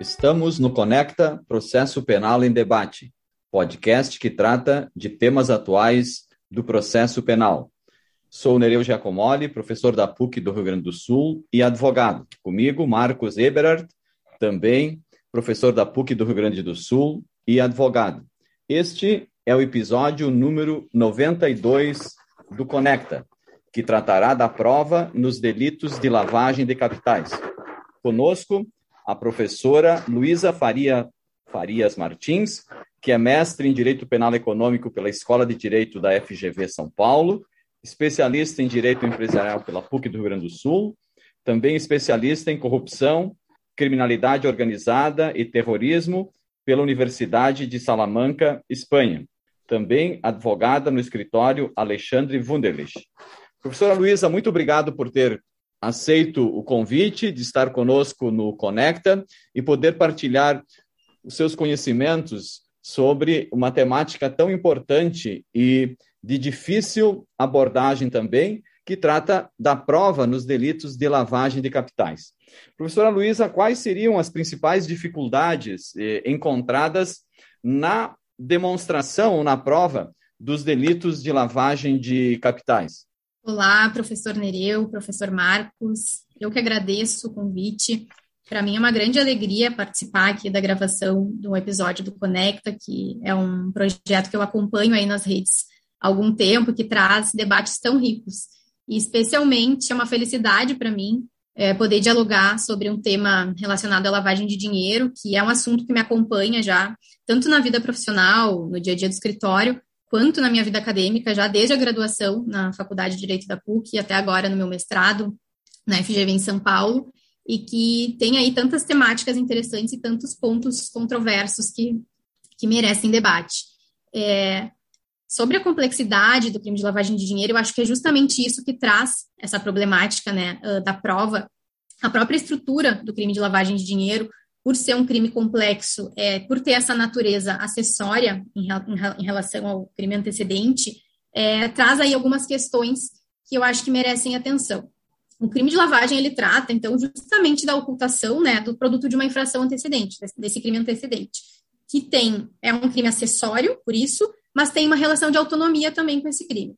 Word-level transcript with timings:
Estamos 0.00 0.60
no 0.60 0.70
Conecta 0.70 1.42
Processo 1.48 2.04
Penal 2.04 2.44
em 2.44 2.52
Debate, 2.52 3.12
podcast 3.50 4.16
que 4.20 4.30
trata 4.30 4.92
de 4.94 5.08
temas 5.08 5.50
atuais 5.50 6.28
do 6.48 6.62
processo 6.62 7.20
penal. 7.20 7.72
Sou 8.30 8.60
Nereu 8.60 8.84
Giacomoli, 8.84 9.48
professor 9.48 9.96
da 9.96 10.06
PUC 10.06 10.40
do 10.40 10.52
Rio 10.52 10.62
Grande 10.62 10.84
do 10.84 10.92
Sul 10.92 11.44
e 11.52 11.64
advogado. 11.64 12.28
Comigo, 12.44 12.86
Marcos 12.86 13.36
Eberhardt, 13.36 13.88
também 14.38 15.02
professor 15.32 15.72
da 15.72 15.84
PUC 15.84 16.14
do 16.14 16.24
Rio 16.24 16.34
Grande 16.36 16.62
do 16.62 16.76
Sul 16.76 17.24
e 17.44 17.60
advogado. 17.60 18.24
Este 18.68 19.28
é 19.44 19.52
o 19.56 19.60
episódio 19.60 20.30
número 20.30 20.88
92 20.94 22.14
do 22.52 22.64
Conecta, 22.64 23.26
que 23.72 23.82
tratará 23.82 24.32
da 24.32 24.48
prova 24.48 25.10
nos 25.12 25.40
delitos 25.40 25.98
de 25.98 26.08
lavagem 26.08 26.64
de 26.64 26.76
capitais. 26.76 27.32
Conosco, 28.00 28.64
a 29.08 29.14
professora 29.14 30.04
Luísa 30.06 30.52
Faria, 30.52 31.08
Farias 31.50 31.96
Martins, 31.96 32.66
que 33.00 33.10
é 33.10 33.16
mestre 33.16 33.66
em 33.66 33.72
Direito 33.72 34.06
Penal 34.06 34.34
Econômico 34.34 34.90
pela 34.90 35.08
Escola 35.08 35.46
de 35.46 35.54
Direito 35.54 35.98
da 35.98 36.20
FGV 36.20 36.68
São 36.68 36.90
Paulo, 36.90 37.42
especialista 37.82 38.62
em 38.62 38.68
Direito 38.68 39.06
Empresarial 39.06 39.62
pela 39.62 39.80
PUC 39.80 40.10
do 40.10 40.18
Rio 40.18 40.24
Grande 40.24 40.44
do 40.44 40.50
Sul, 40.50 40.94
também 41.42 41.74
especialista 41.74 42.52
em 42.52 42.58
corrupção, 42.58 43.34
criminalidade 43.74 44.46
organizada 44.46 45.32
e 45.34 45.42
terrorismo 45.42 46.30
pela 46.66 46.82
Universidade 46.82 47.66
de 47.66 47.80
Salamanca, 47.80 48.62
Espanha. 48.68 49.24
Também 49.66 50.20
advogada 50.22 50.90
no 50.90 51.00
escritório 51.00 51.72
Alexandre 51.74 52.38
Wunderlich. 52.46 52.92
Professora 53.62 53.94
Luísa, 53.94 54.28
muito 54.28 54.50
obrigado 54.50 54.92
por 54.92 55.10
ter 55.10 55.42
aceito 55.80 56.46
o 56.46 56.62
convite 56.62 57.30
de 57.30 57.42
estar 57.42 57.70
conosco 57.70 58.30
no 58.30 58.56
Conecta 58.56 59.24
e 59.54 59.62
poder 59.62 59.96
partilhar 59.96 60.62
os 61.22 61.34
seus 61.34 61.54
conhecimentos 61.54 62.62
sobre 62.82 63.48
uma 63.52 63.70
temática 63.70 64.30
tão 64.30 64.50
importante 64.50 65.44
e 65.54 65.96
de 66.22 66.38
difícil 66.38 67.26
abordagem 67.38 68.10
também, 68.10 68.62
que 68.84 68.96
trata 68.96 69.50
da 69.58 69.76
prova 69.76 70.26
nos 70.26 70.46
delitos 70.46 70.96
de 70.96 71.08
lavagem 71.08 71.60
de 71.60 71.68
capitais. 71.68 72.32
Professora 72.76 73.10
Luísa, 73.10 73.48
quais 73.48 73.78
seriam 73.80 74.18
as 74.18 74.30
principais 74.30 74.86
dificuldades 74.86 75.94
eh, 75.96 76.22
encontradas 76.24 77.20
na 77.62 78.16
demonstração, 78.38 79.44
na 79.44 79.56
prova 79.56 80.10
dos 80.40 80.64
delitos 80.64 81.22
de 81.22 81.30
lavagem 81.30 81.98
de 82.00 82.38
capitais? 82.38 83.07
Olá, 83.48 83.88
professor 83.88 84.34
Nereu, 84.34 84.90
professor 84.90 85.30
Marcos. 85.30 86.18
Eu 86.38 86.50
que 86.50 86.58
agradeço 86.58 87.28
o 87.28 87.32
convite. 87.32 88.06
Para 88.46 88.60
mim 88.60 88.76
é 88.76 88.78
uma 88.78 88.90
grande 88.90 89.18
alegria 89.18 89.70
participar 89.70 90.28
aqui 90.28 90.50
da 90.50 90.60
gravação 90.60 91.32
do 91.32 91.56
episódio 91.56 92.04
do 92.04 92.12
Conecta, 92.12 92.76
que 92.78 93.18
é 93.24 93.34
um 93.34 93.72
projeto 93.72 94.28
que 94.28 94.36
eu 94.36 94.42
acompanho 94.42 94.92
aí 94.92 95.06
nas 95.06 95.24
redes 95.24 95.64
há 95.98 96.08
algum 96.08 96.30
tempo, 96.30 96.74
que 96.74 96.84
traz 96.84 97.32
debates 97.32 97.78
tão 97.80 97.98
ricos. 97.98 98.48
E 98.86 98.98
especialmente 98.98 99.90
é 99.90 99.94
uma 99.94 100.04
felicidade 100.04 100.74
para 100.74 100.90
mim 100.90 101.24
é, 101.56 101.72
poder 101.72 102.00
dialogar 102.00 102.58
sobre 102.58 102.90
um 102.90 103.00
tema 103.00 103.54
relacionado 103.58 104.08
à 104.08 104.10
lavagem 104.10 104.46
de 104.46 104.58
dinheiro, 104.58 105.10
que 105.16 105.34
é 105.34 105.42
um 105.42 105.48
assunto 105.48 105.86
que 105.86 105.92
me 105.94 106.00
acompanha 106.00 106.62
já, 106.62 106.94
tanto 107.26 107.48
na 107.48 107.60
vida 107.60 107.80
profissional, 107.80 108.68
no 108.68 108.78
dia 108.78 108.92
a 108.92 108.96
dia 108.96 109.08
do 109.08 109.12
escritório, 109.12 109.80
quanto 110.08 110.40
na 110.40 110.50
minha 110.50 110.64
vida 110.64 110.78
acadêmica, 110.78 111.34
já 111.34 111.46
desde 111.48 111.74
a 111.74 111.76
graduação 111.76 112.44
na 112.46 112.72
Faculdade 112.72 113.14
de 113.14 113.20
Direito 113.20 113.46
da 113.46 113.56
PUC 113.56 113.94
e 113.94 113.98
até 113.98 114.14
agora 114.14 114.48
no 114.48 114.56
meu 114.56 114.66
mestrado 114.66 115.36
na 115.86 116.02
FGV 116.02 116.30
em 116.30 116.38
São 116.38 116.58
Paulo, 116.58 117.12
e 117.46 117.58
que 117.58 118.16
tem 118.18 118.36
aí 118.36 118.52
tantas 118.52 118.84
temáticas 118.84 119.36
interessantes 119.36 119.94
e 119.94 120.00
tantos 120.00 120.34
pontos 120.34 120.90
controversos 120.90 121.70
que, 121.70 121.98
que 122.58 122.66
merecem 122.66 123.10
debate. 123.10 123.64
É, 124.14 124.70
sobre 125.26 125.56
a 125.56 125.64
complexidade 125.64 126.50
do 126.50 126.60
crime 126.60 126.76
de 126.76 126.82
lavagem 126.82 127.16
de 127.16 127.26
dinheiro, 127.26 127.54
eu 127.54 127.56
acho 127.56 127.74
que 127.74 127.80
é 127.80 127.86
justamente 127.86 128.44
isso 128.44 128.62
que 128.62 128.74
traz 128.74 129.26
essa 129.38 129.58
problemática 129.58 130.30
né, 130.30 130.60
da 130.84 130.92
prova, 130.92 131.50
a 132.02 132.10
própria 132.10 132.36
estrutura 132.36 133.02
do 133.02 133.14
crime 133.14 133.32
de 133.32 133.40
lavagem 133.40 133.76
de 133.76 133.84
dinheiro, 133.84 134.28
por 134.68 134.76
ser 134.76 134.94
um 134.94 135.06
crime 135.06 135.30
complexo, 135.30 136.12
é, 136.14 136.40
por 136.40 136.60
ter 136.60 136.72
essa 136.72 136.94
natureza 136.94 137.54
acessória 137.54 138.44
em, 138.54 138.68
em, 138.70 139.22
em 139.22 139.24
relação 139.24 139.66
ao 139.66 139.86
crime 139.96 140.14
antecedente, 140.14 140.94
é, 141.32 141.68
traz 141.68 141.98
aí 142.00 142.12
algumas 142.12 142.44
questões 142.44 143.12
que 143.48 143.56
eu 143.56 143.64
acho 143.64 143.82
que 143.82 143.90
merecem 143.90 144.36
atenção. 144.36 144.90
O 145.40 145.48
crime 145.48 145.70
de 145.70 145.76
lavagem, 145.76 146.18
ele 146.18 146.32
trata, 146.32 146.70
então, 146.70 146.98
justamente 146.98 147.64
da 147.64 147.76
ocultação, 147.76 148.42
né, 148.42 148.60
do 148.60 148.76
produto 148.76 149.08
de 149.08 149.14
uma 149.14 149.24
infração 149.24 149.62
antecedente, 149.62 150.20
desse, 150.20 150.38
desse 150.38 150.60
crime 150.60 150.76
antecedente, 150.76 151.40
que 151.90 152.02
tem, 152.02 152.46
é 152.60 152.70
um 152.70 152.90
crime 152.90 153.08
acessório, 153.08 153.78
por 153.86 153.94
isso, 153.94 154.30
mas 154.54 154.70
tem 154.70 154.86
uma 154.86 154.96
relação 154.96 155.30
de 155.30 155.38
autonomia 155.38 155.90
também 155.90 156.20
com 156.20 156.28
esse 156.28 156.46
crime. 156.46 156.74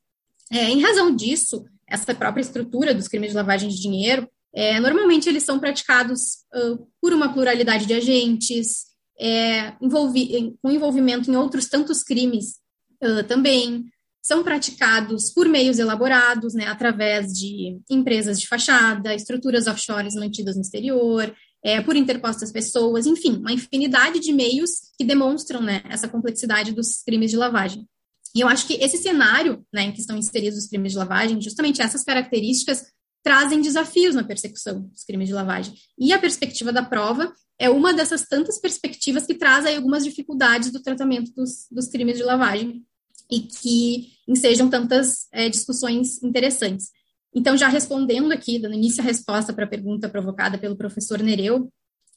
É, 0.48 0.70
em 0.70 0.80
razão 0.80 1.12
disso, 1.12 1.64
essa 1.88 2.14
própria 2.14 2.42
estrutura 2.42 2.94
dos 2.94 3.08
crimes 3.08 3.30
de 3.30 3.36
lavagem 3.36 3.68
de 3.68 3.80
dinheiro, 3.80 4.30
é, 4.54 4.80
normalmente 4.80 5.28
eles 5.28 5.44
são 5.44 5.58
praticados 5.58 6.38
uh, 6.54 6.86
por 7.00 7.12
uma 7.12 7.32
pluralidade 7.32 7.86
de 7.86 7.94
agentes, 7.94 8.86
é, 9.18 9.74
envolvi 9.80 10.56
com 10.62 10.70
envolvimento 10.70 11.30
em 11.30 11.36
outros 11.36 11.66
tantos 11.68 12.02
crimes 12.02 12.56
uh, 13.02 13.22
também, 13.24 13.84
são 14.22 14.42
praticados 14.42 15.30
por 15.30 15.48
meios 15.48 15.78
elaborados, 15.78 16.54
né, 16.54 16.66
através 16.66 17.32
de 17.32 17.80
empresas 17.88 18.38
de 18.38 18.46
fachada, 18.46 19.14
estruturas 19.14 19.66
offshores 19.66 20.14
mantidas 20.14 20.56
no 20.56 20.62
exterior, 20.62 21.34
é, 21.62 21.80
por 21.80 21.96
interpostas 21.96 22.52
pessoas, 22.52 23.06
enfim, 23.06 23.36
uma 23.36 23.52
infinidade 23.52 24.18
de 24.20 24.32
meios 24.32 24.70
que 24.98 25.04
demonstram 25.04 25.62
né, 25.62 25.82
essa 25.88 26.08
complexidade 26.08 26.72
dos 26.72 27.02
crimes 27.02 27.30
de 27.30 27.36
lavagem. 27.36 27.86
E 28.34 28.40
eu 28.40 28.48
acho 28.48 28.66
que 28.66 28.74
esse 28.74 28.98
cenário 28.98 29.64
né, 29.72 29.82
em 29.82 29.92
que 29.92 30.00
estão 30.00 30.16
inseridos 30.16 30.58
os 30.58 30.68
crimes 30.68 30.92
de 30.92 30.98
lavagem, 30.98 31.40
justamente 31.40 31.82
essas 31.82 32.04
características 32.04 32.84
trazem 33.22 33.60
desafios 33.60 34.14
na 34.14 34.24
persecução 34.24 34.82
dos 34.82 35.04
crimes 35.04 35.28
de 35.28 35.34
lavagem. 35.34 35.74
E 35.98 36.12
a 36.12 36.18
perspectiva 36.18 36.72
da 36.72 36.82
prova 36.82 37.32
é 37.58 37.68
uma 37.68 37.92
dessas 37.92 38.26
tantas 38.26 38.58
perspectivas 38.58 39.26
que 39.26 39.34
traz 39.34 39.66
aí 39.66 39.76
algumas 39.76 40.04
dificuldades 40.04 40.70
do 40.70 40.82
tratamento 40.82 41.32
dos, 41.34 41.66
dos 41.70 41.88
crimes 41.88 42.16
de 42.16 42.22
lavagem 42.22 42.82
e 43.30 43.40
que 43.40 44.12
ensejam 44.26 44.68
tantas 44.68 45.28
é, 45.32 45.48
discussões 45.48 46.22
interessantes. 46.22 46.88
Então, 47.34 47.56
já 47.56 47.68
respondendo 47.68 48.32
aqui, 48.32 48.58
dando 48.58 48.74
início 48.74 49.02
à 49.02 49.04
resposta 49.04 49.52
para 49.52 49.64
a 49.64 49.68
pergunta 49.68 50.08
provocada 50.08 50.58
pelo 50.58 50.76
professor 50.76 51.22
Nereu, 51.22 51.70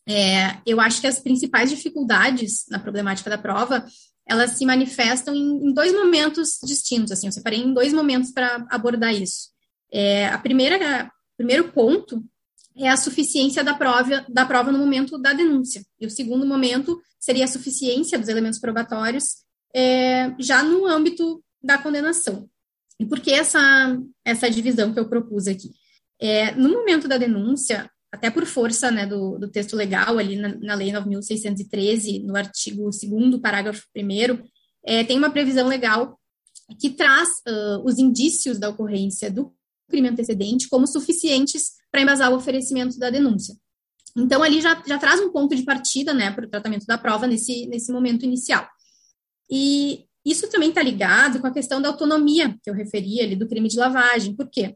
é, 0.07 0.57
eu 0.65 0.81
acho 0.81 0.99
que 0.99 1.07
as 1.07 1.19
principais 1.19 1.69
dificuldades 1.69 2.65
na 2.69 2.79
problemática 2.79 3.29
da 3.29 3.37
prova, 3.37 3.85
elas 4.27 4.51
se 4.51 4.65
manifestam 4.65 5.35
em, 5.35 5.67
em 5.67 5.73
dois 5.73 5.93
momentos 5.93 6.57
distintos, 6.63 7.11
assim, 7.11 7.27
eu 7.27 7.31
separei 7.31 7.59
em 7.59 7.73
dois 7.73 7.93
momentos 7.93 8.31
para 8.31 8.65
abordar 8.69 9.13
isso. 9.13 9.52
É, 9.93 10.25
a 10.27 10.39
primeira, 10.39 11.11
primeiro 11.37 11.71
ponto 11.71 12.23
é 12.75 12.89
a 12.89 12.97
suficiência 12.97 13.63
da 13.63 13.75
prova, 13.75 14.25
da 14.27 14.45
prova 14.45 14.71
no 14.71 14.79
momento 14.79 15.19
da 15.19 15.33
denúncia. 15.33 15.85
E 15.99 16.07
o 16.07 16.09
segundo 16.09 16.45
momento 16.45 16.99
seria 17.19 17.45
a 17.45 17.47
suficiência 17.47 18.17
dos 18.17 18.27
elementos 18.27 18.59
probatórios 18.59 19.43
é, 19.73 20.33
já 20.39 20.63
no 20.63 20.87
âmbito 20.87 21.43
da 21.61 21.77
condenação. 21.77 22.49
E 22.99 23.05
por 23.05 23.19
que 23.19 23.31
essa, 23.31 23.97
essa 24.25 24.49
divisão 24.49 24.93
que 24.93 24.99
eu 24.99 25.07
propus 25.07 25.47
aqui? 25.47 25.71
É, 26.19 26.51
no 26.55 26.69
momento 26.69 27.07
da 27.07 27.17
denúncia, 27.17 27.89
até 28.11 28.29
por 28.29 28.45
força 28.45 28.89
né, 28.89 29.05
do, 29.05 29.37
do 29.37 29.47
texto 29.47 29.75
legal, 29.75 30.17
ali 30.17 30.35
na, 30.35 30.55
na 30.55 30.75
Lei 30.75 30.91
9.613, 30.91 32.23
no 32.23 32.35
artigo 32.35 32.83
2, 32.83 33.39
parágrafo 33.41 33.83
1, 33.95 34.43
é, 34.85 35.03
tem 35.03 35.17
uma 35.17 35.31
previsão 35.31 35.67
legal 35.67 36.19
que 36.79 36.89
traz 36.89 37.29
uh, 37.47 37.83
os 37.83 37.97
indícios 37.97 38.57
da 38.57 38.69
ocorrência 38.69 39.29
do 39.29 39.53
crime 39.89 40.09
antecedente 40.09 40.67
como 40.67 40.87
suficientes 40.87 41.73
para 41.91 42.01
embasar 42.01 42.31
o 42.31 42.35
oferecimento 42.35 42.97
da 42.97 43.09
denúncia. 43.09 43.55
Então, 44.15 44.43
ali 44.43 44.61
já, 44.61 44.81
já 44.85 44.97
traz 44.97 45.19
um 45.19 45.31
ponto 45.31 45.55
de 45.55 45.63
partida 45.63 46.13
né, 46.13 46.31
para 46.31 46.45
o 46.45 46.49
tratamento 46.49 46.85
da 46.85 46.97
prova 46.97 47.25
nesse, 47.25 47.65
nesse 47.67 47.91
momento 47.91 48.23
inicial. 48.23 48.67
E 49.49 50.05
isso 50.25 50.49
também 50.49 50.69
está 50.69 50.81
ligado 50.81 51.39
com 51.39 51.47
a 51.47 51.53
questão 51.53 51.81
da 51.81 51.89
autonomia 51.89 52.55
que 52.63 52.69
eu 52.69 52.73
referi 52.73 53.21
ali 53.21 53.35
do 53.35 53.47
crime 53.47 53.67
de 53.67 53.77
lavagem. 53.77 54.35
Por 54.35 54.49
quê? 54.49 54.75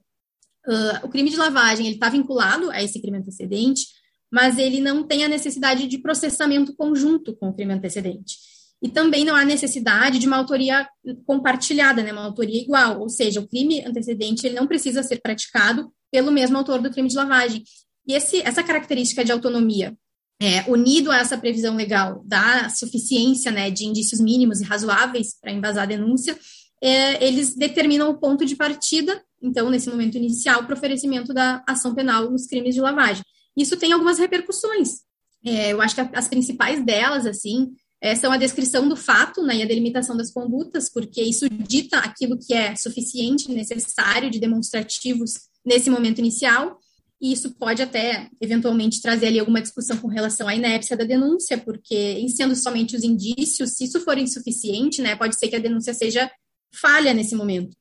Uh, 0.68 1.06
o 1.06 1.10
crime 1.10 1.30
de 1.30 1.38
lavagem 1.38 1.86
ele 1.86 1.96
está 1.96 2.10
vinculado 2.10 2.70
a 2.72 2.84
esse 2.84 3.00
crime 3.00 3.18
antecedente, 3.18 3.88
mas 4.30 4.58
ele 4.58 4.82
não 4.82 5.04
tem 5.04 5.24
a 5.24 5.30
necessidade 5.30 5.88
de 5.88 5.98
processamento 6.00 6.76
conjunto 6.76 7.36
com 7.38 7.50
o 7.50 7.54
crime 7.54 7.74
antecedente. 7.74 8.38
E 8.82 8.90
também 8.90 9.26
não 9.26 9.36
há 9.36 9.44
necessidade 9.44 10.20
de 10.20 10.28
uma 10.28 10.38
autoria 10.38 10.88
compartilhada, 11.26 12.04
né, 12.04 12.12
uma 12.12 12.26
autoria 12.26 12.62
igual, 12.62 13.02
ou 13.02 13.10
seja, 13.10 13.40
o 13.40 13.48
crime 13.48 13.84
antecedente 13.84 14.46
ele 14.46 14.56
não 14.56 14.68
precisa 14.68 15.02
ser 15.02 15.20
praticado 15.20 15.92
pelo 16.12 16.32
mesmo 16.32 16.58
autor 16.58 16.82
do 16.82 16.92
crime 16.92 17.10
de 17.10 17.16
lavagem. 17.16 17.64
E 18.08 18.14
esse, 18.14 18.42
essa 18.42 18.64
característica 18.64 19.26
de 19.26 19.32
autonomia, 19.32 19.98
é, 20.40 20.70
unido 20.70 21.12
a 21.12 21.18
essa 21.18 21.38
previsão 21.38 21.76
legal 21.76 22.22
da 22.24 22.70
suficiência 22.70 23.52
né, 23.52 23.72
de 23.72 23.86
indícios 23.86 24.22
mínimos 24.22 24.62
e 24.62 24.64
razoáveis 24.64 25.36
para 25.42 25.52
embasar 25.52 25.84
a 25.84 25.88
denúncia, 25.88 26.38
é, 26.82 27.26
eles 27.26 27.56
determinam 27.56 28.10
o 28.10 28.20
ponto 28.20 28.46
de 28.46 28.56
partida, 28.56 29.22
então, 29.42 29.70
nesse 29.70 29.90
momento 29.90 30.18
inicial, 30.18 30.64
para 30.64 30.74
o 30.74 30.78
oferecimento 30.78 31.34
da 31.34 31.64
ação 31.68 31.94
penal 31.94 32.30
nos 32.30 32.46
crimes 32.46 32.76
de 32.76 32.82
lavagem. 32.82 33.24
Isso 33.56 33.76
tem 33.78 33.92
algumas 33.92 34.20
repercussões 34.20 35.02
É, 35.44 35.74
eu 35.74 35.82
acho 35.82 35.96
que 35.96 36.02
as 36.02 36.28
principais 36.28 36.84
delas, 36.84 37.26
assim, 37.26 37.72
é, 38.02 38.16
são 38.16 38.32
a 38.32 38.38
descrição 38.38 38.88
do 38.88 38.96
fato 38.96 39.42
né, 39.44 39.58
e 39.58 39.64
a 39.64 39.68
delimitação 39.68 40.16
das 40.16 40.32
condutas, 40.32 40.90
porque 40.90 41.22
isso 41.22 41.50
dita 41.50 41.98
aquilo 41.98 42.38
que 42.38 42.54
é 42.54 42.76
suficiente, 42.76 43.52
necessário, 43.52 44.30
de 44.30 44.40
demonstrativos 44.40 45.34
nesse 45.66 45.90
momento 45.90 46.20
inicial, 46.20 46.78
e 47.20 47.34
isso 47.34 47.56
pode 47.56 47.82
até, 47.82 48.30
eventualmente, 48.40 49.02
trazer 49.02 49.28
ali 49.28 49.40
alguma 49.40 49.60
discussão 49.60 49.98
com 49.98 50.08
relação 50.08 50.48
à 50.48 50.56
inépcia 50.56 50.96
da 50.96 51.04
denúncia, 51.04 51.58
porque, 51.58 51.96
em 51.96 52.30
sendo 52.30 52.56
somente 52.56 52.96
os 52.96 53.04
indícios, 53.04 53.72
se 53.72 53.86
isso 53.86 54.00
for 54.02 54.18
insuficiente, 54.18 55.02
né, 55.02 55.16
pode 55.16 55.38
ser 55.38 55.48
que 55.48 55.56
a 55.56 55.60
denúncia 55.60 55.94
seja 55.94 56.30
falha 56.72 57.14
nesse 57.14 57.36
momento. 57.36 57.76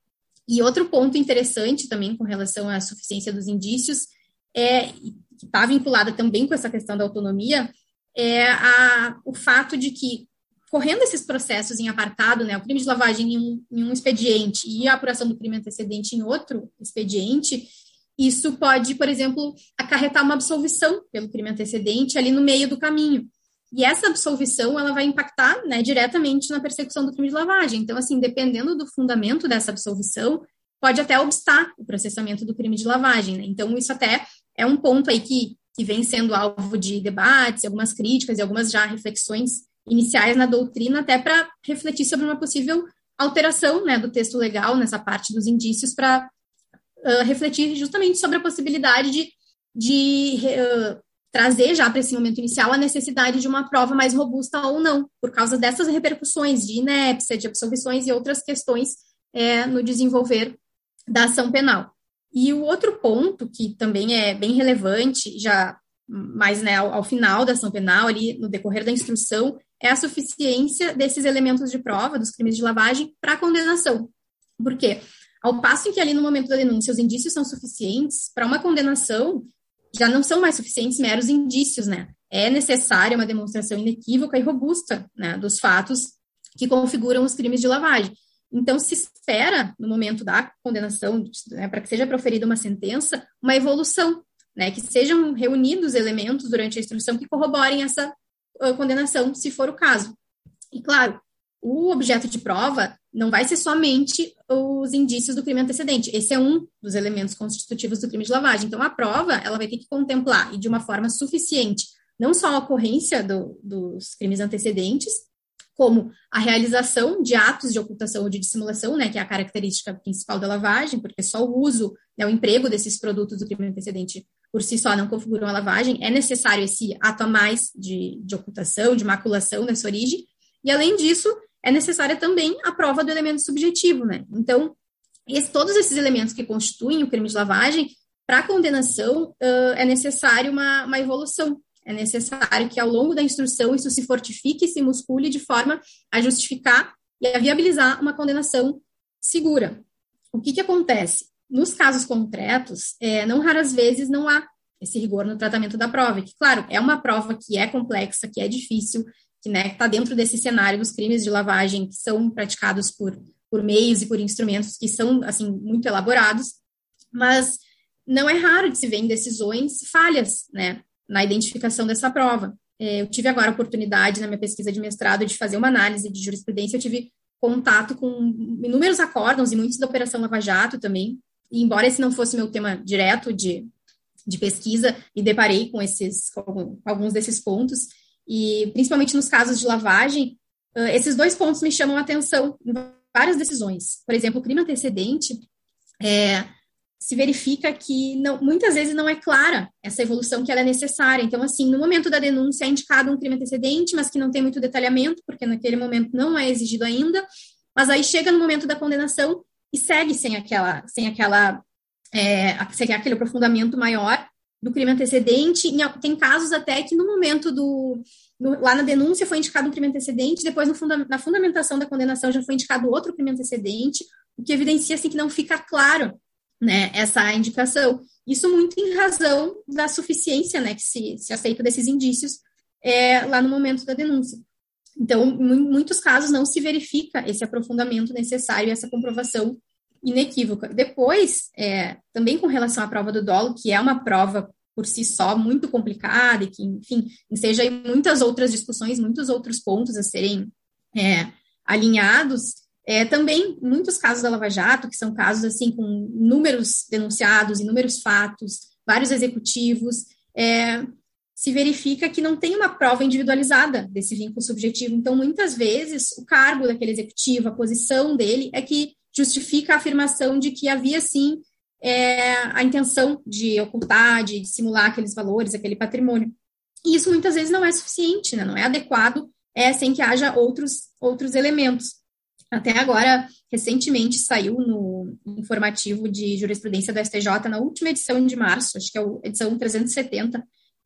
E 0.48 0.62
outro 0.62 0.88
ponto 0.88 1.19
interessante 1.19 1.88
também 1.88 2.16
com 2.16 2.24
relação 2.24 2.69
à 2.69 2.80
suficiência 2.80 3.32
dos 3.32 3.46
indícios 3.46 4.06
é 4.54 4.86
que 5.38 5.44
está 5.44 5.66
vinculada 5.66 6.12
também 6.12 6.46
com 6.46 6.54
essa 6.54 6.70
questão 6.70 6.96
da 6.96 7.04
autonomia, 7.04 7.70
é 8.16 8.50
a, 8.50 9.18
o 9.24 9.34
fato 9.34 9.76
de 9.76 9.90
que, 9.90 10.26
correndo 10.70 11.02
esses 11.02 11.22
processos 11.22 11.78
em 11.78 11.88
apartado, 11.88 12.44
né, 12.44 12.56
o 12.56 12.62
crime 12.62 12.80
de 12.80 12.86
lavagem 12.86 13.34
em 13.34 13.38
um, 13.38 13.64
em 13.70 13.84
um 13.84 13.92
expediente 13.92 14.68
e 14.68 14.88
a 14.88 14.94
apuração 14.94 15.28
do 15.28 15.36
crime 15.36 15.56
antecedente 15.56 16.16
em 16.16 16.22
outro 16.22 16.70
expediente, 16.80 17.68
isso 18.18 18.54
pode, 18.54 18.94
por 18.94 19.08
exemplo, 19.08 19.54
acarretar 19.78 20.24
uma 20.24 20.34
absolvição 20.34 21.02
pelo 21.12 21.28
crime 21.28 21.50
antecedente 21.50 22.16
ali 22.16 22.30
no 22.30 22.40
meio 22.40 22.68
do 22.68 22.78
caminho. 22.78 23.28
E 23.72 23.84
essa 23.84 24.06
absolvição, 24.06 24.78
ela 24.78 24.92
vai 24.92 25.04
impactar 25.04 25.62
né, 25.66 25.82
diretamente 25.82 26.50
na 26.50 26.60
persecução 26.60 27.04
do 27.04 27.12
crime 27.12 27.28
de 27.28 27.34
lavagem. 27.34 27.80
Então, 27.80 27.96
assim, 27.96 28.19
dependendo 28.19 28.76
do 28.76 28.86
fundamento 28.86 29.46
dessa 29.48 29.70
absolvição, 29.70 30.42
pode 30.80 31.00
até 31.00 31.19
obstar 31.19 31.72
o 31.76 31.84
processamento 31.84 32.44
do 32.44 32.54
crime 32.54 32.76
de 32.76 32.86
lavagem. 32.86 33.36
Né? 33.36 33.44
Então, 33.44 33.76
isso 33.76 33.92
até 33.92 34.24
é 34.56 34.64
um 34.64 34.76
ponto 34.76 35.10
aí 35.10 35.20
que, 35.20 35.56
que 35.76 35.84
vem 35.84 36.02
sendo 36.02 36.34
alvo 36.34 36.78
de 36.78 37.00
debates, 37.00 37.64
algumas 37.64 37.93
críticas 37.93 38.38
e 38.38 38.43
algumas 38.43 38.70
já 38.70 38.87
reflexões 38.87 39.67
iniciais 39.88 40.37
na 40.37 40.46
doutrina, 40.46 41.00
até 41.00 41.19
para 41.19 41.49
refletir 41.64 42.05
sobre 42.06 42.25
uma 42.25 42.38
possível 42.38 42.84
alteração 43.19 43.84
né, 43.84 43.99
do 43.99 44.11
texto 44.11 44.37
legal 44.37 44.76
nessa 44.76 44.99
parte 44.99 45.32
dos 45.32 45.46
indícios 45.46 45.94
para 45.94 46.28
uh, 46.99 47.25
refletir 47.25 47.76
justamente 47.76 48.19
sobre 48.19 48.37
a 48.37 48.40
possibilidade 48.40 49.11
de, 49.11 49.28
de 49.75 50.38
uh, 50.44 51.00
trazer 51.32 51.75
já 51.75 51.88
para 51.90 52.00
esse 52.00 52.14
momento 52.14 52.38
inicial 52.38 52.72
a 52.72 52.79
necessidade 52.79 53.40
de 53.40 53.49
uma 53.49 53.69
prova 53.69 53.94
mais 53.94 54.14
robusta 54.14 54.61
ou 54.62 54.81
não, 54.81 55.08
por 55.20 55.31
causa 55.31 55.58
dessas 55.58 55.87
repercussões 55.88 56.67
de 56.67 56.79
inépcia, 56.79 57.37
de 57.37 57.46
absolvições 57.46 58.06
e 58.06 58.12
outras 58.12 58.43
questões 58.43 58.96
é, 59.34 59.67
no 59.67 59.82
desenvolver 59.82 60.56
da 61.06 61.25
ação 61.25 61.52
penal. 61.52 61.95
E 62.36 62.52
o 62.52 62.60
outro 62.60 62.98
ponto 62.98 63.48
que 63.48 63.74
também 63.76 64.14
é 64.14 64.34
bem 64.34 64.52
relevante, 64.52 65.38
já 65.38 65.74
mais 66.06 66.62
né, 66.62 66.76
ao, 66.76 66.92
ao 66.92 67.02
final 67.02 67.46
da 67.46 67.54
ação 67.54 67.70
penal, 67.70 68.08
ali 68.08 68.38
no 68.38 68.46
decorrer 68.46 68.84
da 68.84 68.92
instrução, 68.92 69.58
é 69.82 69.88
a 69.88 69.96
suficiência 69.96 70.94
desses 70.94 71.24
elementos 71.24 71.70
de 71.70 71.78
prova, 71.78 72.18
dos 72.18 72.30
crimes 72.30 72.54
de 72.54 72.62
lavagem, 72.62 73.14
para 73.22 73.32
a 73.32 73.36
condenação. 73.38 74.10
Por 74.62 74.76
quê? 74.76 75.00
Ao 75.42 75.62
passo 75.62 75.88
em 75.88 75.92
que 75.92 76.00
ali 76.00 76.12
no 76.12 76.20
momento 76.20 76.48
da 76.48 76.56
denúncia 76.56 76.92
os 76.92 76.98
indícios 76.98 77.32
são 77.32 77.42
suficientes, 77.42 78.30
para 78.34 78.44
uma 78.44 78.58
condenação 78.58 79.42
já 79.96 80.06
não 80.06 80.22
são 80.22 80.38
mais 80.38 80.56
suficientes 80.56 80.98
meros 80.98 81.30
indícios, 81.30 81.86
né? 81.86 82.08
É 82.30 82.50
necessária 82.50 83.16
uma 83.16 83.24
demonstração 83.24 83.78
inequívoca 83.78 84.38
e 84.38 84.42
robusta 84.42 85.10
né, 85.16 85.38
dos 85.38 85.58
fatos 85.58 86.00
que 86.58 86.68
configuram 86.68 87.24
os 87.24 87.34
crimes 87.34 87.62
de 87.62 87.66
lavagem. 87.66 88.12
Então, 88.58 88.79
se 88.79 88.94
espera, 88.94 89.75
no 89.79 89.87
momento 89.87 90.25
da 90.25 90.50
condenação, 90.62 91.23
né, 91.49 91.69
para 91.69 91.81
que 91.81 91.88
seja 91.88 92.06
proferida 92.06 92.47
uma 92.47 92.56
sentença, 92.56 93.26
uma 93.43 93.55
evolução, 93.55 94.23
né, 94.56 94.70
que 94.70 94.81
sejam 94.81 95.35
reunidos 95.35 95.94
elementos 95.94 96.49
durante 96.49 96.79
a 96.79 96.81
instrução 96.81 97.19
que 97.19 97.29
corroborem 97.29 97.82
essa 97.82 98.14
uh, 98.62 98.75
condenação, 98.75 99.35
se 99.35 99.50
for 99.50 99.69
o 99.69 99.75
caso. 99.75 100.17
E, 100.73 100.81
claro, 100.81 101.20
o 101.61 101.91
objeto 101.91 102.26
de 102.26 102.38
prova 102.38 102.99
não 103.12 103.31
vai 103.31 103.44
ser 103.44 103.56
somente 103.58 104.35
os 104.49 104.94
indícios 104.94 105.37
do 105.37 105.43
crime 105.43 105.61
antecedente. 105.61 106.14
Esse 106.14 106.32
é 106.32 106.38
um 106.38 106.67
dos 106.82 106.94
elementos 106.94 107.35
constitutivos 107.35 107.99
do 108.00 108.08
crime 108.08 108.25
de 108.25 108.31
lavagem. 108.31 108.67
Então, 108.67 108.81
a 108.82 108.88
prova 108.88 109.35
ela 109.35 109.58
vai 109.58 109.69
ter 109.69 109.76
que 109.76 109.88
contemplar, 109.88 110.55
e 110.55 110.58
de 110.58 110.69
uma 110.69 110.81
forma 110.81 111.11
suficiente, 111.11 111.88
não 112.19 112.32
só 112.32 112.55
a 112.55 112.58
ocorrência 112.58 113.23
do, 113.23 113.61
dos 113.62 114.14
crimes 114.14 114.41
antecedentes, 114.41 115.12
como 115.76 116.11
a 116.32 116.38
realização 116.38 117.23
de 117.23 117.34
atos 117.34 117.73
de 117.73 117.78
ocultação 117.78 118.23
ou 118.23 118.31
de 118.31 118.38
dissimulação, 118.38 118.96
né, 118.96 119.11
que 119.11 119.19
é 119.19 119.20
a 119.20 119.26
característica 119.26 119.94
principal 119.94 120.38
da 120.38 120.46
lavagem, 120.46 120.99
porque 120.99 121.23
só 121.23 121.44
o 121.44 121.61
uso, 121.61 121.94
né, 122.19 122.25
o 122.25 122.31
emprego 122.31 122.69
desses 122.69 122.99
produtos 122.99 123.38
do 123.38 123.46
crime 123.46 123.67
antecedente 123.67 124.26
por 124.50 124.62
si 124.62 124.78
só 124.78 124.96
não 124.96 125.06
configuram 125.06 125.46
a 125.46 125.52
lavagem, 125.52 125.99
é 126.02 126.11
necessário 126.11 126.64
esse 126.64 126.96
ato 127.00 127.25
a 127.25 127.26
mais 127.26 127.70
de, 127.75 128.19
de 128.25 128.34
ocultação, 128.34 128.96
de 128.96 129.05
maculação 129.05 129.67
dessa 129.67 129.87
origem, 129.87 130.25
e 130.64 130.70
além 130.70 130.96
disso, 130.96 131.28
é 131.62 131.70
necessária 131.70 132.17
também 132.17 132.56
a 132.64 132.72
prova 132.72 133.05
do 133.05 133.11
elemento 133.11 133.43
subjetivo, 133.43 134.05
né? 134.05 134.25
Então, 134.32 134.75
esse, 135.29 135.50
todos 135.50 135.76
esses 135.76 135.96
elementos 135.96 136.32
que 136.32 136.44
constituem 136.44 137.02
o 137.02 137.11
crime 137.11 137.29
de 137.29 137.34
lavagem, 137.34 137.90
para 138.26 138.38
a 138.38 138.43
condenação, 138.43 139.34
uh, 139.40 139.75
é 139.76 139.84
necessário 139.84 140.50
uma, 140.50 140.84
uma 140.84 140.99
evolução. 140.99 141.61
É 141.86 141.92
necessário 141.92 142.68
que, 142.68 142.80
ao 142.80 142.88
longo 142.88 143.14
da 143.14 143.22
instrução, 143.22 143.72
isso 143.72 143.88
se 143.90 144.02
fortifique 144.02 144.64
e 144.64 144.68
se 144.68 144.82
muscule 144.82 145.30
de 145.30 145.38
forma 145.38 145.80
a 146.10 146.20
justificar 146.20 146.92
e 147.20 147.28
a 147.28 147.38
viabilizar 147.38 148.02
uma 148.02 148.12
condenação 148.12 148.80
segura. 149.20 149.80
O 150.32 150.40
que, 150.40 150.52
que 150.52 150.60
acontece? 150.60 151.26
Nos 151.48 151.72
casos 151.72 152.04
concretos, 152.04 152.96
é, 153.00 153.24
não 153.24 153.38
raras 153.38 153.72
vezes 153.72 154.08
não 154.08 154.28
há 154.28 154.44
esse 154.80 154.98
rigor 154.98 155.24
no 155.24 155.38
tratamento 155.38 155.78
da 155.78 155.88
prova, 155.88 156.20
que, 156.20 156.34
claro, 156.36 156.66
é 156.68 156.80
uma 156.80 157.00
prova 157.00 157.38
que 157.40 157.56
é 157.56 157.68
complexa, 157.68 158.28
que 158.28 158.40
é 158.40 158.48
difícil, 158.48 159.04
que 159.40 159.48
né, 159.48 159.68
está 159.68 159.86
dentro 159.86 160.16
desse 160.16 160.36
cenário 160.36 160.80
dos 160.80 160.90
crimes 160.90 161.22
de 161.22 161.30
lavagem 161.30 161.88
que 161.88 161.94
são 161.94 162.28
praticados 162.28 162.90
por, 162.90 163.16
por 163.48 163.62
meios 163.62 164.02
e 164.02 164.06
por 164.06 164.18
instrumentos 164.18 164.76
que 164.76 164.88
são 164.88 165.22
assim 165.22 165.50
muito 165.50 165.86
elaborados, 165.86 166.54
mas 167.12 167.58
não 168.04 168.28
é 168.28 168.34
raro 168.34 168.70
de 168.70 168.76
se 168.76 168.88
ver 168.88 168.96
em 168.96 169.06
decisões 169.06 169.88
falhas 169.90 170.46
né, 170.52 170.82
na 171.08 171.25
identificação 171.25 171.87
dessa 171.87 172.11
prova. 172.11 172.56
É, 172.79 173.00
eu 173.00 173.06
tive 173.06 173.29
agora 173.29 173.49
a 173.49 173.53
oportunidade, 173.53 174.20
na 174.20 174.26
minha 174.26 174.38
pesquisa 174.38 174.70
de 174.70 174.81
mestrado, 174.81 175.25
de 175.25 175.37
fazer 175.37 175.56
uma 175.56 175.69
análise 175.69 176.11
de 176.11 176.23
jurisprudência, 176.23 176.76
eu 176.76 176.81
tive 176.81 177.12
contato 177.41 177.94
com 177.94 178.08
inúmeros 178.62 178.99
acórdãos 178.99 179.53
e 179.53 179.56
muitos 179.56 179.79
da 179.79 179.87
Operação 179.87 180.20
Lava 180.20 180.41
Jato 180.41 180.79
também, 180.79 181.19
e 181.50 181.62
embora 181.62 181.87
esse 181.87 182.01
não 182.01 182.10
fosse 182.10 182.36
meu 182.36 182.51
tema 182.51 182.77
direto 182.77 183.32
de, 183.32 183.67
de 184.27 184.39
pesquisa, 184.39 184.96
me 185.15 185.22
deparei 185.22 185.70
com 185.70 185.81
esses 185.81 186.31
com 186.31 186.79
alguns 186.84 187.13
desses 187.13 187.41
pontos, 187.41 187.89
e 188.27 188.70
principalmente 188.72 189.15
nos 189.15 189.29
casos 189.29 189.60
de 189.60 189.67
lavagem, 189.67 190.39
esses 190.93 191.15
dois 191.15 191.34
pontos 191.34 191.63
me 191.63 191.70
chamam 191.70 191.96
a 191.96 192.01
atenção 192.01 192.58
em 192.65 192.72
várias 193.15 193.36
decisões. 193.36 194.03
Por 194.05 194.15
exemplo, 194.15 194.41
o 194.41 194.43
crime 194.43 194.60
antecedente 194.60 195.39
é, 196.03 196.44
se 196.98 197.15
verifica 197.15 197.72
que 197.72 198.17
não, 198.17 198.41
muitas 198.41 198.74
vezes 198.74 198.94
não 198.94 199.08
é 199.08 199.15
clara 199.15 199.69
essa 199.82 200.03
evolução 200.03 200.44
que 200.44 200.50
ela 200.50 200.62
é 200.62 200.65
necessária. 200.65 201.22
Então, 201.22 201.43
assim, 201.43 201.70
no 201.70 201.79
momento 201.79 202.08
da 202.08 202.19
denúncia 202.19 202.65
é 202.65 202.69
indicado 202.69 203.12
um 203.12 203.19
crime 203.19 203.36
antecedente, 203.36 203.94
mas 203.94 204.10
que 204.10 204.19
não 204.19 204.31
tem 204.31 204.43
muito 204.43 204.60
detalhamento, 204.60 205.22
porque 205.26 205.46
naquele 205.46 205.76
momento 205.76 206.10
não 206.12 206.38
é 206.38 206.48
exigido 206.48 206.84
ainda, 206.84 207.26
mas 207.76 207.91
aí 207.91 208.03
chega 208.03 208.32
no 208.32 208.38
momento 208.38 208.67
da 208.67 208.74
condenação 208.74 209.44
e 209.72 209.79
segue 209.79 210.15
sem 210.15 210.36
aquela, 210.36 210.86
sem 210.88 211.06
aquela, 211.06 211.62
é, 212.12 212.56
sem 212.72 212.93
aquele 212.93 213.15
aprofundamento 213.15 213.76
maior 213.76 214.26
do 214.62 214.72
crime 214.72 214.91
antecedente. 214.91 215.70
Tem 216.00 216.17
casos 216.17 216.53
até 216.53 216.82
que 216.82 216.96
no 216.96 217.06
momento 217.06 217.53
do. 217.53 218.03
No, 218.38 218.60
lá 218.60 218.74
na 218.74 218.82
denúncia 218.82 219.26
foi 219.26 219.38
indicado 219.38 219.69
um 219.69 219.70
crime 219.70 219.86
antecedente, 219.86 220.44
depois 220.44 220.69
funda, 220.76 221.06
na 221.08 221.19
fundamentação 221.19 221.79
da 221.79 221.86
condenação 221.86 222.31
já 222.31 222.43
foi 222.43 222.55
indicado 222.55 222.91
outro 222.91 223.15
crime 223.15 223.31
antecedente, 223.31 224.05
o 224.36 224.43
que 224.43 224.53
evidencia 224.53 224.94
assim, 224.94 225.08
que 225.08 225.17
não 225.17 225.31
fica 225.31 225.58
claro 225.58 226.12
né, 226.60 226.91
essa 226.94 227.32
indicação. 227.32 228.01
Isso 228.27 228.51
muito 228.51 228.79
em 228.79 228.94
razão 228.94 229.56
da 229.69 229.89
suficiência 229.89 230.60
né, 230.60 230.75
que 230.75 230.82
se, 230.82 231.17
se 231.19 231.32
aceita 231.32 231.63
desses 231.63 231.86
indícios 231.86 232.41
é, 232.82 233.25
lá 233.27 233.41
no 233.41 233.48
momento 233.48 233.84
da 233.84 233.94
denúncia. 233.94 234.39
Então, 234.98 235.29
em 235.29 235.60
muitos 235.60 236.01
casos, 236.01 236.31
não 236.31 236.46
se 236.46 236.60
verifica 236.60 237.29
esse 237.29 237.44
aprofundamento 237.44 238.15
necessário, 238.15 238.72
essa 238.72 238.89
comprovação 238.89 239.58
inequívoca. 240.03 240.69
Depois, 240.69 241.51
é, 241.56 241.98
também 242.13 242.39
com 242.39 242.46
relação 242.46 242.82
à 242.82 242.89
prova 242.89 243.13
do 243.13 243.25
dolo, 243.25 243.55
que 243.55 243.72
é 243.72 243.81
uma 243.81 244.03
prova 244.03 244.51
por 244.75 244.86
si 244.86 245.05
só 245.05 245.36
muito 245.36 245.69
complicada 245.69 246.44
e 246.44 246.51
que, 246.51 246.63
enfim, 246.63 247.06
seja 247.34 247.63
muitas 247.70 248.20
outras 248.20 248.53
discussões, 248.53 248.98
muitos 248.98 249.29
outros 249.29 249.58
pontos 249.58 249.96
a 249.96 250.03
serem 250.03 250.53
é, 250.94 251.32
alinhados, 251.65 252.66
é, 252.86 253.05
também 253.05 253.58
muitos 253.60 253.98
casos 253.98 254.22
da 254.22 254.31
Lava 254.31 254.48
Jato, 254.48 254.88
que 254.88 254.96
são 254.96 255.12
casos 255.12 255.44
assim 255.44 255.72
com 255.72 255.82
números 256.14 256.86
denunciados, 256.88 257.58
inúmeros 257.58 258.00
fatos, 258.00 258.60
vários 258.86 259.10
executivos, 259.10 260.05
é, 260.36 260.86
se 261.34 261.52
verifica 261.52 262.08
que 262.08 262.22
não 262.22 262.36
tem 262.36 262.55
uma 262.55 262.69
prova 262.69 263.05
individualizada 263.05 263.88
desse 263.90 264.14
vínculo 264.14 264.40
subjetivo. 264.40 264.94
Então, 264.94 265.16
muitas 265.16 265.55
vezes, 265.55 266.12
o 266.16 266.24
cargo 266.24 266.66
daquele 266.66 266.93
executivo, 266.93 267.48
a 267.48 267.55
posição 267.55 268.16
dele, 268.16 268.50
é 268.55 268.62
que 268.62 268.94
justifica 269.14 269.74
a 269.74 269.76
afirmação 269.76 270.38
de 270.38 270.52
que 270.52 270.69
havia 270.69 271.00
sim 271.00 271.40
é, 271.82 272.34
a 272.55 272.62
intenção 272.62 273.20
de 273.26 273.60
ocultar, 273.60 274.24
de 274.24 274.44
simular 274.46 274.86
aqueles 274.86 275.14
valores, 275.14 275.55
aquele 275.55 275.76
patrimônio. 275.76 276.32
e 276.84 276.94
isso 276.94 277.10
muitas 277.10 277.34
vezes 277.34 277.50
não 277.50 277.64
é 277.64 277.72
suficiente, 277.72 278.36
né? 278.36 278.44
não 278.44 278.56
é 278.56 278.62
adequado, 278.62 279.28
é, 279.55 279.72
sem 279.72 279.93
que 279.93 280.00
haja 280.00 280.34
outros, 280.34 280.88
outros 281.00 281.34
elementos. 281.34 282.06
Até 282.50 282.79
agora, 282.79 283.26
recentemente, 283.50 284.19
saiu 284.19 284.55
no 284.55 285.17
informativo 285.26 286.08
de 286.08 286.36
jurisprudência 286.36 286.93
do 286.93 287.05
STJ, 287.05 287.48
na 287.48 287.58
última 287.58 287.91
edição 287.91 288.24
de 288.24 288.36
março, 288.36 288.79
acho 288.79 288.91
que 288.91 288.98
é 288.98 289.00
a 289.00 289.06
edição 289.24 289.58
370, 289.58 290.43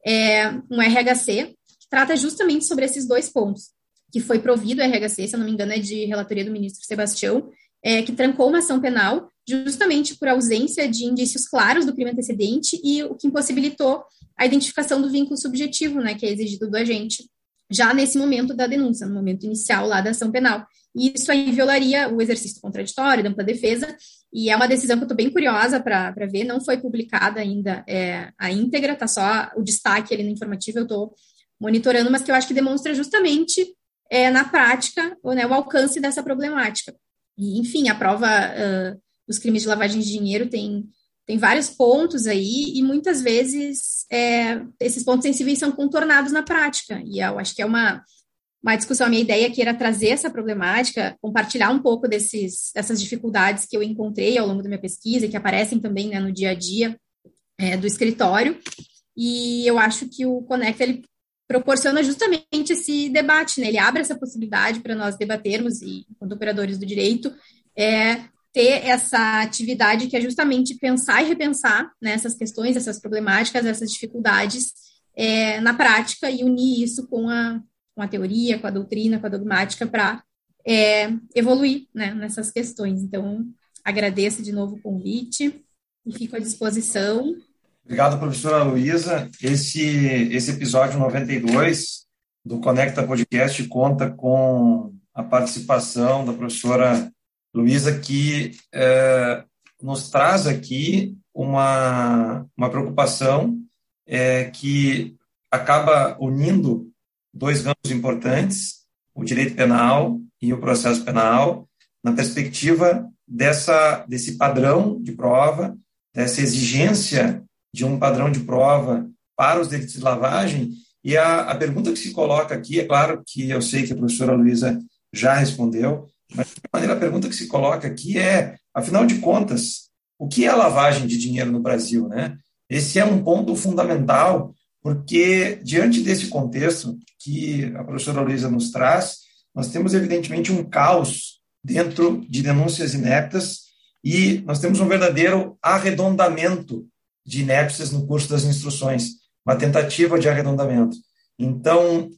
é, 0.06 0.48
um 0.70 0.80
RHC, 0.80 1.54
que 1.78 1.88
trata 1.90 2.16
justamente 2.16 2.64
sobre 2.64 2.86
esses 2.86 3.06
dois 3.06 3.28
pontos, 3.28 3.70
que 4.10 4.20
foi 4.20 4.38
provido 4.38 4.80
o 4.80 4.84
RHC, 4.84 5.28
se 5.28 5.34
eu 5.34 5.38
não 5.38 5.46
me 5.46 5.52
engano, 5.52 5.72
é 5.72 5.78
de 5.78 6.06
relatoria 6.06 6.44
do 6.44 6.50
ministro 6.50 6.84
Sebastião, 6.84 7.50
é, 7.82 8.02
que 8.02 8.12
trancou 8.12 8.48
uma 8.48 8.58
ação 8.58 8.80
penal 8.80 9.30
justamente 9.48 10.16
por 10.16 10.28
ausência 10.28 10.88
de 10.88 11.04
indícios 11.04 11.46
claros 11.46 11.84
do 11.84 11.94
crime 11.94 12.10
antecedente 12.10 12.80
e 12.84 13.02
o 13.02 13.14
que 13.14 13.26
impossibilitou 13.26 14.02
a 14.36 14.46
identificação 14.46 15.00
do 15.00 15.10
vínculo 15.10 15.36
subjetivo, 15.36 16.00
né, 16.00 16.14
que 16.14 16.24
é 16.24 16.30
exigido 16.30 16.70
do 16.70 16.76
agente, 16.76 17.28
já 17.70 17.94
nesse 17.94 18.18
momento 18.18 18.54
da 18.54 18.66
denúncia, 18.66 19.06
no 19.06 19.14
momento 19.14 19.44
inicial 19.44 19.86
lá 19.86 20.00
da 20.00 20.10
ação 20.10 20.30
penal. 20.30 20.66
E 20.94 21.12
isso 21.14 21.30
aí 21.30 21.52
violaria 21.52 22.08
o 22.08 22.20
exercício 22.20 22.60
contraditório, 22.60 23.22
da 23.22 23.30
ampla 23.30 23.44
defesa, 23.44 23.96
e 24.32 24.50
é 24.50 24.56
uma 24.56 24.66
decisão 24.66 24.96
que 24.96 25.02
eu 25.02 25.06
estou 25.06 25.16
bem 25.16 25.30
curiosa 25.30 25.80
para 25.80 26.12
ver, 26.30 26.44
não 26.44 26.60
foi 26.60 26.78
publicada 26.78 27.40
ainda 27.40 27.84
é, 27.86 28.32
a 28.38 28.50
íntegra, 28.50 28.94
está 28.94 29.06
só 29.06 29.50
o 29.56 29.62
destaque 29.62 30.12
ali 30.12 30.24
no 30.24 30.30
informativo, 30.30 30.78
eu 30.78 30.82
estou 30.82 31.14
monitorando, 31.60 32.10
mas 32.10 32.22
que 32.22 32.30
eu 32.30 32.34
acho 32.34 32.48
que 32.48 32.54
demonstra 32.54 32.94
justamente 32.94 33.74
é, 34.10 34.30
na 34.30 34.44
prática 34.44 35.16
né, 35.24 35.46
o 35.46 35.54
alcance 35.54 36.00
dessa 36.00 36.22
problemática. 36.22 36.94
E, 37.38 37.60
enfim, 37.60 37.88
a 37.88 37.94
prova 37.94 38.26
uh, 38.26 39.00
dos 39.26 39.38
crimes 39.38 39.62
de 39.62 39.68
lavagem 39.68 40.00
de 40.00 40.10
dinheiro 40.10 40.48
tem, 40.48 40.88
tem 41.26 41.38
vários 41.38 41.70
pontos 41.70 42.26
aí, 42.26 42.72
e 42.74 42.82
muitas 42.82 43.22
vezes 43.22 44.04
é, 44.10 44.62
esses 44.80 45.02
pontos 45.04 45.22
sensíveis 45.22 45.58
são 45.58 45.70
contornados 45.70 46.32
na 46.32 46.42
prática, 46.42 47.00
e 47.04 47.20
eu 47.20 47.38
acho 47.38 47.54
que 47.54 47.62
é 47.62 47.66
uma 47.66 48.02
uma 48.62 48.76
discussão. 48.76 49.06
A 49.06 49.10
minha 49.10 49.22
ideia 49.22 49.46
aqui 49.46 49.62
era 49.62 49.74
trazer 49.74 50.08
essa 50.08 50.30
problemática, 50.30 51.16
compartilhar 51.20 51.70
um 51.70 51.80
pouco 51.80 52.06
desses, 52.06 52.70
dessas 52.74 53.00
dificuldades 53.00 53.66
que 53.66 53.76
eu 53.76 53.82
encontrei 53.82 54.36
ao 54.38 54.46
longo 54.46 54.62
da 54.62 54.68
minha 54.68 54.80
pesquisa, 54.80 55.28
que 55.28 55.36
aparecem 55.36 55.80
também 55.80 56.08
né, 56.08 56.20
no 56.20 56.30
dia 56.30 56.50
a 56.50 56.54
dia 56.54 56.98
é, 57.58 57.76
do 57.76 57.86
escritório. 57.86 58.58
E 59.16 59.66
eu 59.66 59.78
acho 59.78 60.08
que 60.08 60.26
o 60.26 60.42
Conecta 60.42 60.84
ele 60.84 61.04
proporciona 61.48 62.02
justamente 62.02 62.72
esse 62.72 63.08
debate, 63.08 63.60
né? 63.60 63.68
Ele 63.68 63.78
abre 63.78 64.00
essa 64.00 64.16
possibilidade 64.16 64.80
para 64.80 64.94
nós 64.94 65.16
debatermos 65.16 65.82
e, 65.82 66.06
enquanto 66.08 66.32
operadores 66.32 66.78
do 66.78 66.86
direito, 66.86 67.34
é, 67.76 68.24
ter 68.52 68.84
essa 68.84 69.42
atividade 69.42 70.08
que 70.08 70.16
é 70.16 70.20
justamente 70.20 70.74
pensar 70.76 71.22
e 71.22 71.28
repensar 71.28 71.90
nessas 72.00 72.32
né, 72.32 72.38
questões, 72.38 72.76
essas 72.76 72.98
problemáticas, 72.98 73.64
essas 73.64 73.90
dificuldades 73.90 74.72
é, 75.16 75.60
na 75.60 75.74
prática 75.74 76.30
e 76.30 76.42
unir 76.42 76.82
isso 76.82 77.06
com 77.06 77.28
a, 77.28 77.60
com 77.94 78.02
a 78.02 78.08
teoria, 78.08 78.58
com 78.58 78.66
a 78.66 78.70
doutrina, 78.70 79.18
com 79.18 79.26
a 79.26 79.30
dogmática, 79.30 79.86
para 79.86 80.22
é, 80.66 81.12
evoluir 81.34 81.86
né, 81.94 82.12
nessas 82.12 82.50
questões. 82.50 83.02
Então, 83.02 83.46
agradeço 83.84 84.42
de 84.42 84.52
novo 84.52 84.76
o 84.76 84.82
convite 84.82 85.64
e 86.04 86.12
fico 86.12 86.36
à 86.36 86.38
disposição. 86.38 87.36
Obrigado, 87.84 88.18
professora 88.18 88.62
Luísa. 88.62 89.28
Esse, 89.42 89.80
esse 90.32 90.50
episódio 90.50 90.98
92 90.98 92.06
do 92.44 92.60
Conecta 92.60 93.06
Podcast 93.06 93.62
conta 93.68 94.10
com 94.10 94.94
a 95.14 95.22
participação 95.22 96.24
da 96.24 96.32
professora 96.32 97.10
Luísa, 97.54 97.98
que 97.98 98.52
é, 98.72 99.44
nos 99.82 100.08
traz 100.10 100.46
aqui 100.46 101.16
uma, 101.34 102.46
uma 102.56 102.70
preocupação 102.70 103.58
é, 104.06 104.44
que 104.50 105.16
acaba 105.50 106.16
unindo 106.20 106.90
dois 107.32 107.64
ramos 107.64 107.90
importantes, 107.90 108.84
o 109.14 109.24
direito 109.24 109.56
penal 109.56 110.20
e 110.40 110.52
o 110.52 110.60
processo 110.60 111.04
penal, 111.04 111.68
na 112.02 112.12
perspectiva 112.12 113.08
dessa, 113.26 114.04
desse 114.08 114.36
padrão 114.36 115.00
de 115.00 115.12
prova, 115.12 115.76
dessa 116.14 116.40
exigência 116.40 117.44
de 117.72 117.84
um 117.84 117.98
padrão 117.98 118.30
de 118.30 118.40
prova 118.40 119.08
para 119.36 119.60
os 119.60 119.68
delitos 119.68 119.94
de 119.94 120.00
lavagem. 120.00 120.72
E 121.02 121.16
a, 121.16 121.42
a 121.42 121.54
pergunta 121.54 121.92
que 121.92 121.98
se 121.98 122.12
coloca 122.12 122.54
aqui, 122.54 122.80
é 122.80 122.86
claro 122.86 123.22
que 123.26 123.48
eu 123.48 123.62
sei 123.62 123.86
que 123.86 123.92
a 123.92 123.96
professora 123.96 124.34
Luísa 124.34 124.78
já 125.12 125.34
respondeu, 125.34 126.08
mas 126.34 126.48
de 126.48 126.60
maneira 126.72 126.94
a 126.94 126.98
pergunta 126.98 127.28
que 127.28 127.34
se 127.34 127.46
coloca 127.46 127.86
aqui 127.86 128.18
é, 128.18 128.56
afinal 128.74 129.06
de 129.06 129.18
contas, 129.18 129.90
o 130.18 130.28
que 130.28 130.44
é 130.44 130.52
lavagem 130.52 131.06
de 131.06 131.16
dinheiro 131.16 131.50
no 131.50 131.60
Brasil, 131.60 132.08
né? 132.08 132.36
Esse 132.68 132.98
é 132.98 133.04
um 133.04 133.22
ponto 133.22 133.56
fundamental, 133.56 134.54
porque 134.82 135.58
diante 135.62 136.02
desse 136.02 136.28
contexto, 136.28 136.98
que 137.18 137.64
a 137.76 137.84
professora 137.84 138.20
Luísa 138.20 138.50
nos 138.50 138.70
traz, 138.70 139.18
nós 139.54 139.68
temos, 139.68 139.92
evidentemente, 139.92 140.52
um 140.52 140.64
caos 140.64 141.40
dentro 141.62 142.24
de 142.28 142.42
denúncias 142.42 142.94
ineptas 142.94 143.70
e 144.02 144.42
nós 144.46 144.60
temos 144.60 144.80
um 144.80 144.88
verdadeiro 144.88 145.58
arredondamento 145.62 146.86
de 147.26 147.42
inépcias 147.42 147.90
no 147.90 148.06
curso 148.06 148.28
das 148.28 148.44
instruções, 148.44 149.16
uma 149.44 149.56
tentativa 149.56 150.18
de 150.18 150.28
arredondamento. 150.28 150.96
Então, 151.38 152.08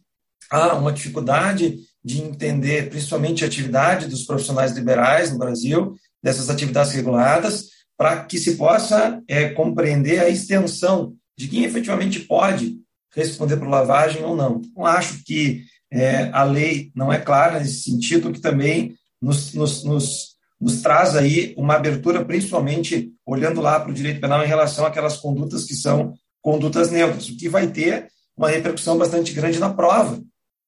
há 0.50 0.74
uma 0.74 0.92
dificuldade 0.92 1.78
de 2.04 2.20
entender, 2.20 2.90
principalmente, 2.90 3.44
a 3.44 3.46
atividade 3.46 4.08
dos 4.08 4.24
profissionais 4.24 4.72
liberais 4.72 5.30
no 5.30 5.38
Brasil, 5.38 5.94
dessas 6.22 6.50
atividades 6.50 6.92
reguladas, 6.92 7.68
para 7.96 8.24
que 8.24 8.38
se 8.38 8.56
possa 8.56 9.22
é, 9.28 9.50
compreender 9.50 10.20
a 10.20 10.28
extensão 10.28 11.14
de 11.36 11.48
quem 11.48 11.64
efetivamente 11.64 12.20
pode 12.20 12.76
responder 13.14 13.56
por 13.56 13.68
lavagem 13.68 14.24
ou 14.24 14.34
não. 14.34 14.60
Então, 14.64 14.86
acho 14.86 15.22
que 15.24 15.64
é, 15.90 16.30
a 16.32 16.42
lei 16.42 16.90
não 16.94 17.12
é 17.12 17.18
clara 17.18 17.60
nesse 17.60 17.82
sentido, 17.82 18.32
que 18.32 18.40
também 18.40 18.96
nos, 19.20 19.52
nos, 19.52 19.84
nos, 19.84 20.36
nos 20.60 20.82
traz 20.82 21.14
aí 21.14 21.54
uma 21.56 21.74
abertura, 21.74 22.24
principalmente 22.24 23.12
olhando 23.26 23.60
lá 23.60 23.78
para 23.78 23.90
o 23.90 23.94
direito 23.94 24.20
penal 24.20 24.42
em 24.42 24.48
relação 24.48 24.86
àquelas 24.86 25.18
condutas 25.18 25.64
que 25.64 25.74
são 25.74 26.14
condutas 26.40 26.90
neutras, 26.90 27.28
o 27.28 27.36
que 27.36 27.48
vai 27.48 27.68
ter 27.68 28.08
uma 28.36 28.48
repercussão 28.48 28.98
bastante 28.98 29.32
grande 29.32 29.58
na 29.58 29.72
prova. 29.72 30.20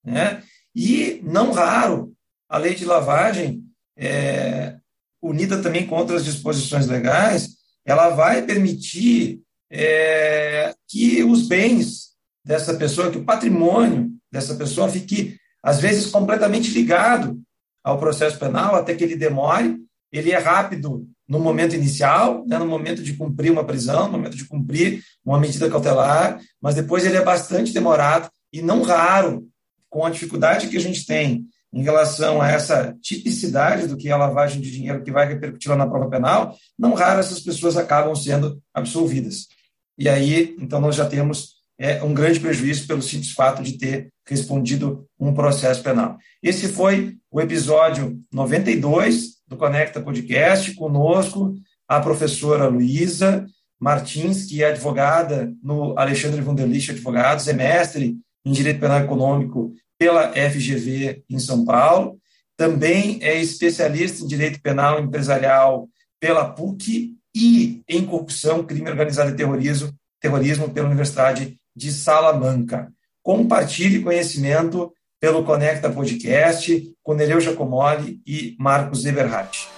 Né? 0.05 0.43
E, 0.75 1.21
não 1.23 1.53
raro, 1.53 2.13
a 2.49 2.59
lei 2.59 2.75
de 2.75 2.85
lavagem, 2.85 3.63
é, 3.97 4.77
unida 5.23 5.63
também 5.63 5.87
com 5.87 5.97
outras 5.97 6.25
disposições 6.25 6.87
legais, 6.87 7.51
ela 7.85 8.11
vai 8.11 8.43
permitir 8.43 9.41
é, 9.71 10.75
que 10.89 11.23
os 11.23 11.47
bens 11.47 12.15
dessa 12.45 12.75
pessoa, 12.75 13.11
que 13.11 13.19
o 13.19 13.25
patrimônio 13.25 14.11
dessa 14.31 14.55
pessoa 14.55 14.89
fique, 14.89 15.37
às 15.63 15.81
vezes, 15.81 16.07
completamente 16.07 16.71
ligado 16.71 17.41
ao 17.83 17.99
processo 17.99 18.39
penal, 18.39 18.75
até 18.75 18.95
que 18.95 19.05
ele 19.05 19.17
demore. 19.17 19.79
Ele 20.13 20.31
é 20.31 20.39
rápido 20.39 21.09
no 21.29 21.39
momento 21.39 21.75
inicial, 21.75 22.45
né, 22.47 22.59
no 22.59 22.67
momento 22.67 23.03
de 23.03 23.15
cumprir 23.15 23.51
uma 23.51 23.65
prisão, 23.65 24.07
no 24.07 24.13
momento 24.13 24.37
de 24.37 24.45
cumprir 24.45 25.03
uma 25.25 25.41
medida 25.41 25.71
cautelar, 25.71 26.39
mas 26.61 26.75
depois 26.75 27.05
ele 27.05 27.17
é 27.17 27.25
bastante 27.25 27.73
demorado 27.73 28.31
e 28.53 28.61
não 28.63 28.83
raro, 28.83 29.49
com 29.95 30.05
a 30.05 30.11
dificuldade 30.11 30.67
que 30.67 30.77
a 30.77 30.81
gente 30.81 31.07
tem 31.07 31.47
em 31.73 31.83
relação 31.85 32.43
a 32.43 32.51
essa 32.51 32.97
tipicidade 33.01 33.87
do 33.87 33.97
que 33.97 34.09
é 34.09 34.13
a 34.13 34.17
lavagem 34.17 34.61
de 34.61 34.69
dinheiro 34.69 35.05
que 35.05 35.13
vai 35.13 35.29
repercutir 35.29 35.71
lá 35.71 35.77
na 35.77 35.87
prova 35.87 36.11
penal, 36.11 36.57
não 36.77 36.95
raro 36.95 37.21
essas 37.21 37.39
pessoas 37.39 37.77
acabam 37.77 38.13
sendo 38.17 38.61
absolvidas. 38.75 39.47
E 39.97 40.09
aí, 40.09 40.57
então, 40.59 40.81
nós 40.81 40.97
já 40.97 41.07
temos 41.07 41.55
é, 41.79 42.03
um 42.03 42.13
grande 42.13 42.41
prejuízo 42.41 42.89
pelo 42.89 43.01
simples 43.01 43.31
fato 43.31 43.63
de 43.63 43.79
ter 43.79 44.09
respondido 44.27 45.07
um 45.19 45.33
processo 45.33 45.81
penal. 45.81 46.19
Esse 46.43 46.67
foi 46.67 47.17
o 47.31 47.41
episódio 47.41 48.19
92 48.33 49.35
do 49.47 49.57
Conecta 49.57 50.01
Podcast, 50.01 50.75
conosco 50.75 51.55
a 51.87 52.01
professora 52.01 52.67
Luísa 52.67 53.47
Martins, 53.79 54.47
que 54.47 54.61
é 54.61 54.71
advogada 54.71 55.53
no 55.63 55.97
Alexandre 55.97 56.41
Wunderlich 56.41 56.91
Advogados, 56.91 57.47
é 57.47 57.53
mestre 57.53 58.17
em 58.45 58.53
Direito 58.53 58.81
Penal 58.81 59.01
Econômico 59.01 59.73
pela 59.99 60.33
FGV 60.33 61.23
em 61.29 61.39
São 61.39 61.65
Paulo, 61.65 62.19
também 62.57 63.19
é 63.23 63.41
especialista 63.41 64.25
em 64.25 64.29
Direito 64.29 64.61
Penal 64.61 65.01
Empresarial 65.01 65.89
pela 66.21 66.49
PUC 66.49 67.15
e 67.35 67.83
em 67.89 68.05
corrupção, 68.07 68.65
crime 68.65 68.89
organizado 68.89 69.31
e 69.31 69.37
terrorismo, 69.37 69.93
terrorismo 70.21 70.71
pela 70.71 70.87
Universidade 70.87 71.59
de 71.75 71.93
Salamanca. 71.93 72.93
Compartilhe 73.23 74.03
conhecimento 74.03 74.93
pelo 75.21 75.45
Conecta 75.45 75.91
Podcast 75.91 76.95
com 77.03 77.15
Nereu 77.15 77.41
Giacomoli 77.41 78.21
e 78.27 78.55
Marcos 78.59 79.05
Eberhardt. 79.05 79.74